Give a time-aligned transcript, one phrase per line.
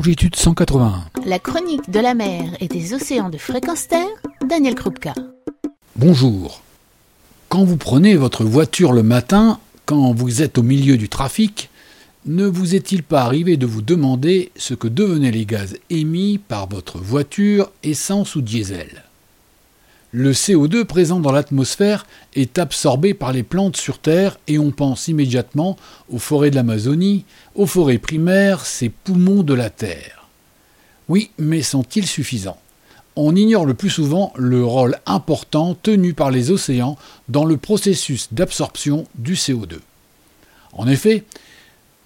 [0.00, 1.04] longitude 181.
[1.26, 4.08] La chronique de la mer et des océans de fréquence terre,
[4.48, 5.12] Daniel Krupka.
[5.94, 6.62] Bonjour.
[7.50, 11.68] Quand vous prenez votre voiture le matin, quand vous êtes au milieu du trafic,
[12.24, 16.66] ne vous est-il pas arrivé de vous demander ce que devenaient les gaz émis par
[16.66, 19.04] votre voiture essence ou diesel?
[20.12, 22.04] Le CO2 présent dans l'atmosphère
[22.34, 25.76] est absorbé par les plantes sur Terre et on pense immédiatement
[26.10, 27.24] aux forêts de l'Amazonie,
[27.54, 30.26] aux forêts primaires, ces poumons de la Terre.
[31.08, 32.58] Oui, mais sont-ils suffisants?
[33.14, 36.98] On ignore le plus souvent le rôle important tenu par les océans
[37.28, 39.78] dans le processus d'absorption du CO2.
[40.72, 41.24] En effet,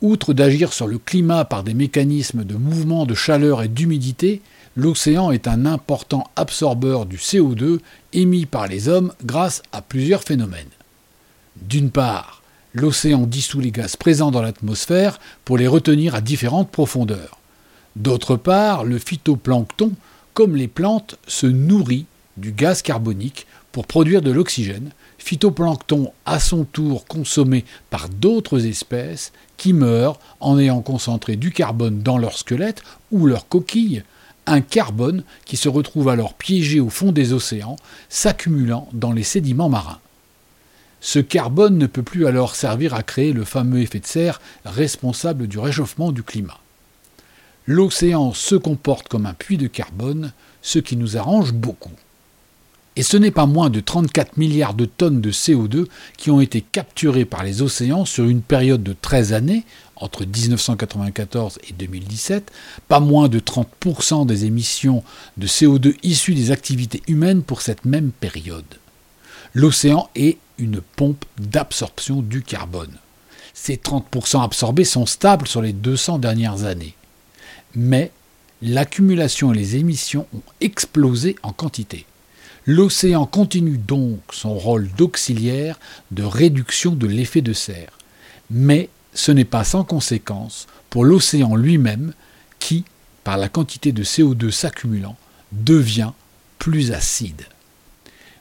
[0.05, 4.43] Outre d'agir sur le climat par des mécanismes de mouvement de chaleur et d'humidité,
[4.77, 7.79] l'océan est un important absorbeur du CO2
[8.13, 10.69] émis par les hommes grâce à plusieurs phénomènes.
[11.57, 12.43] D'une part,
[12.75, 17.39] l'océan dissout les gaz présents dans l'atmosphère pour les retenir à différentes profondeurs.
[17.97, 19.93] D'autre part, le phytoplancton,
[20.35, 22.05] comme les plantes, se nourrit
[22.37, 29.33] du gaz carbonique pour produire de l'oxygène, phytoplancton à son tour consommé par d'autres espèces
[29.65, 34.05] qui meurent en ayant concentré du carbone dans leur squelette ou leur coquille,
[34.45, 37.77] un carbone qui se retrouve alors piégé au fond des océans,
[38.11, 40.01] s'accumulant dans les sédiments marins.
[41.01, 45.47] Ce carbone ne peut plus alors servir à créer le fameux effet de serre responsable
[45.47, 46.61] du réchauffement du climat.
[47.67, 51.97] L'océan se comporte comme un puits de carbone, ce qui nous arrange beaucoup.
[52.97, 56.61] Et ce n'est pas moins de 34 milliards de tonnes de CO2 qui ont été
[56.61, 59.65] capturées par les océans sur une période de 13 années,
[59.97, 62.53] entre 1994 et 2017,
[62.87, 65.03] pas moins de 30% des émissions
[65.37, 68.65] de CO2 issues des activités humaines pour cette même période.
[69.55, 72.97] L'océan est une pompe d'absorption du carbone.
[73.55, 76.95] Ces 30% absorbés sont stables sur les 200 dernières années.
[77.75, 78.13] Mais
[78.63, 82.07] l'accumulation et les émissions ont explosé en quantité.
[82.67, 85.79] L'océan continue donc son rôle d'auxiliaire
[86.11, 87.99] de réduction de l'effet de serre.
[88.51, 92.15] Mais ce n'est pas sans conséquence pour l'océan lui-même
[92.59, 92.85] qui,
[93.23, 95.17] par la quantité de CO2 s'accumulant,
[95.53, 96.13] devient
[96.59, 97.43] plus acide.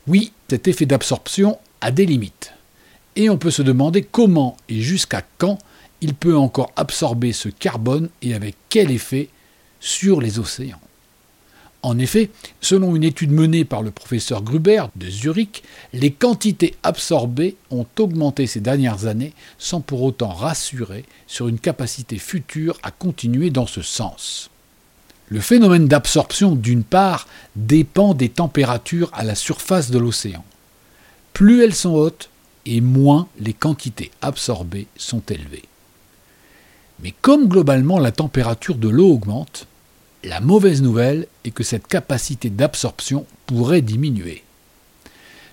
[0.07, 2.53] Oui, cet effet d'absorption a des limites.
[3.15, 5.59] Et on peut se demander comment et jusqu'à quand
[6.01, 9.29] il peut encore absorber ce carbone et avec quel effet
[9.79, 10.79] sur les océans.
[11.83, 17.57] En effet, selon une étude menée par le professeur Gruber de Zurich, les quantités absorbées
[17.71, 23.49] ont augmenté ces dernières années sans pour autant rassurer sur une capacité future à continuer
[23.49, 24.49] dans ce sens.
[25.27, 27.27] Le phénomène d'absorption, d'une part,
[27.57, 30.45] dépend des températures à la surface de l'océan.
[31.33, 32.29] Plus elles sont hautes,
[32.65, 35.63] et moins les quantités absorbées sont élevées.
[37.01, 39.67] Mais comme globalement la température de l'eau augmente,
[40.23, 44.43] la mauvaise nouvelle est que cette capacité d'absorption pourrait diminuer.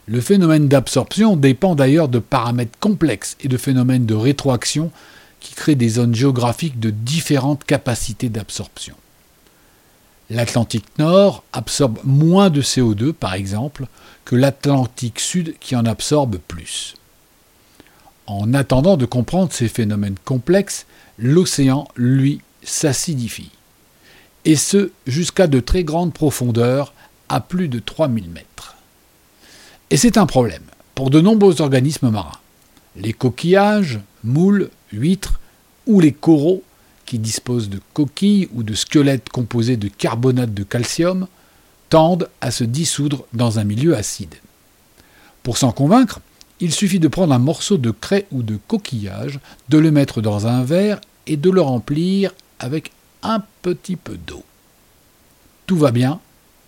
[0.06, 4.90] Le phénomène d'absorption dépend d'ailleurs de paramètres complexes et de phénomènes de rétroaction
[5.40, 8.94] qui créent des zones géographiques de différentes capacités d'absorption.
[10.28, 13.86] L'Atlantique Nord absorbe moins de CO2, par exemple,
[14.24, 16.94] que l'Atlantique Sud qui en absorbe plus.
[18.26, 20.86] En attendant de comprendre ces phénomènes complexes,
[21.18, 23.50] l'océan, lui, s'acidifie
[24.44, 26.92] et ce jusqu'à de très grandes profondeurs,
[27.28, 28.76] à plus de 3000 mètres.
[29.90, 30.62] Et c'est un problème
[30.94, 32.38] pour de nombreux organismes marins.
[32.96, 35.40] Les coquillages, moules, huîtres
[35.86, 36.62] ou les coraux,
[37.06, 41.26] qui disposent de coquilles ou de squelettes composés de carbonate de calcium,
[41.88, 44.34] tendent à se dissoudre dans un milieu acide.
[45.42, 46.20] Pour s'en convaincre,
[46.60, 50.46] il suffit de prendre un morceau de craie ou de coquillage, de le mettre dans
[50.46, 52.92] un verre et de le remplir avec
[53.22, 54.42] un petit peu d'eau.
[55.66, 56.20] Tout va bien,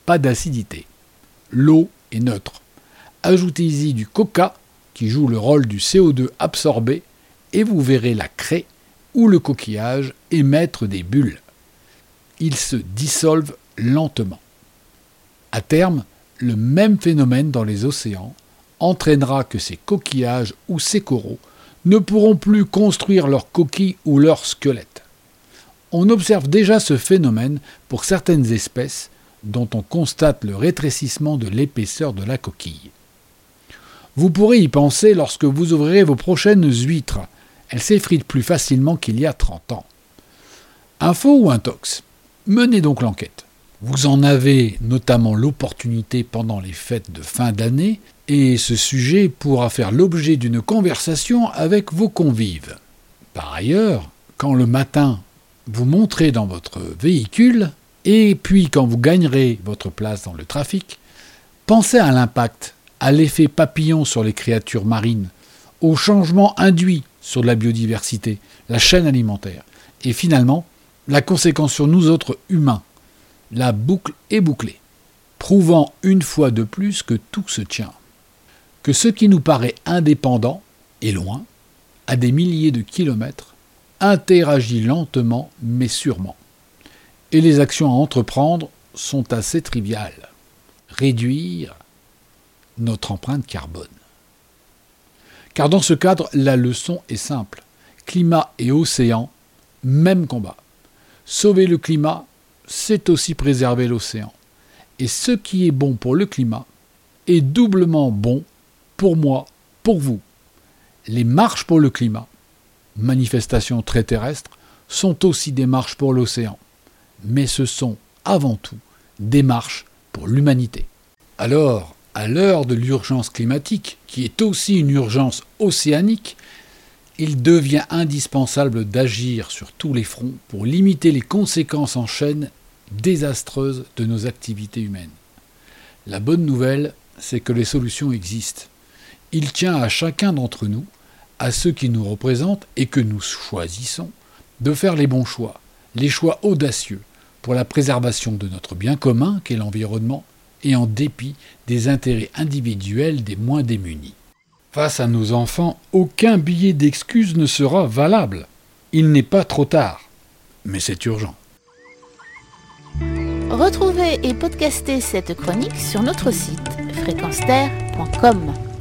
[0.07, 0.87] pas d'acidité.
[1.51, 2.61] L'eau est neutre.
[3.23, 4.55] Ajoutez-y du coca
[4.95, 7.03] qui joue le rôle du CO2 absorbé
[7.53, 8.67] et vous verrez la craie
[9.15, 11.41] ou le coquillage émettre des bulles.
[12.41, 14.41] Ils se dissolvent lentement.
[15.53, 16.05] À terme,
[16.39, 18.35] le même phénomène dans les océans
[18.81, 21.39] entraînera que ces coquillages ou ces coraux
[21.85, 25.02] ne pourront plus construire leurs coquilles ou leurs squelettes
[25.93, 29.11] on observe déjà ce phénomène pour certaines espèces
[29.45, 32.91] dont on constate le rétrécissement de l'épaisseur de la coquille.
[34.17, 37.21] Vous pourrez y penser lorsque vous ouvrirez vos prochaines huîtres.
[37.71, 39.87] Elles s'effritent plus facilement qu'il y a 30 ans.
[41.01, 42.03] Info ou intox?
[42.47, 43.45] Menez donc l'enquête.
[43.81, 49.71] Vous en avez notamment l'opportunité pendant les fêtes de fin d'année, et ce sujet pourra
[49.71, 52.77] faire l'objet d'une conversation avec vos convives.
[53.35, 55.21] Par ailleurs, quand le matin
[55.67, 57.71] vous montrez dans votre véhicule,
[58.05, 60.99] et puis quand vous gagnerez votre place dans le trafic,
[61.67, 65.29] pensez à l'impact, à l'effet papillon sur les créatures marines,
[65.81, 68.39] au changement induit sur la biodiversité,
[68.69, 69.63] la chaîne alimentaire,
[70.05, 70.65] et finalement,
[71.09, 72.83] la conséquence sur nous autres humains.
[73.53, 74.79] La boucle est bouclée,
[75.39, 77.93] prouvant une fois de plus que tout se tient.
[78.83, 80.63] Que ce qui nous paraît indépendant
[81.03, 81.45] et loin,
[82.07, 83.52] à des milliers de kilomètres,
[84.03, 86.37] interagit lentement mais sûrement.
[87.31, 90.29] Et les actions à entreprendre sont assez triviales.
[90.89, 91.75] Réduire
[92.77, 93.87] notre empreinte carbone.
[95.55, 97.63] Car dans ce cadre, la leçon est simple.
[98.05, 99.31] Climat et océan,
[99.85, 100.57] même combat.
[101.25, 102.27] Sauver le climat,
[102.67, 104.33] c'est aussi préserver l'océan.
[104.99, 106.67] Et ce qui est bon pour le climat
[107.27, 108.45] est doublement bon
[108.97, 109.47] pour moi,
[109.83, 110.21] pour vous.
[111.07, 112.27] Les marches pour le climat,
[112.97, 114.51] manifestations très terrestres,
[114.89, 116.59] sont aussi des marches pour l'océan.
[117.25, 118.79] Mais ce sont avant tout
[119.19, 120.87] des marches pour l'humanité.
[121.39, 126.37] Alors, à l'heure de l'urgence climatique, qui est aussi une urgence océanique,
[127.19, 132.51] il devient indispensable d'agir sur tous les fronts pour limiter les conséquences en chaîne
[132.91, 135.11] désastreuses de nos activités humaines.
[136.07, 138.65] La bonne nouvelle, c'est que les solutions existent.
[139.31, 140.85] Il tient à chacun d'entre nous,
[141.43, 144.11] à ceux qui nous représentent et que nous choisissons,
[144.61, 145.61] de faire les bons choix,
[145.97, 147.01] les choix audacieux
[147.43, 150.23] pour la préservation de notre bien commun qu'est l'environnement
[150.63, 151.35] et en dépit
[151.67, 154.15] des intérêts individuels des moins démunis.
[154.71, 158.47] Face à nos enfants, aucun billet d'excuse ne sera valable.
[158.93, 160.01] Il n'est pas trop tard,
[160.65, 161.35] mais c'est urgent.
[163.51, 166.61] Retrouvez et podcastez cette chronique sur notre site
[167.03, 168.72] fréquenceterre.com.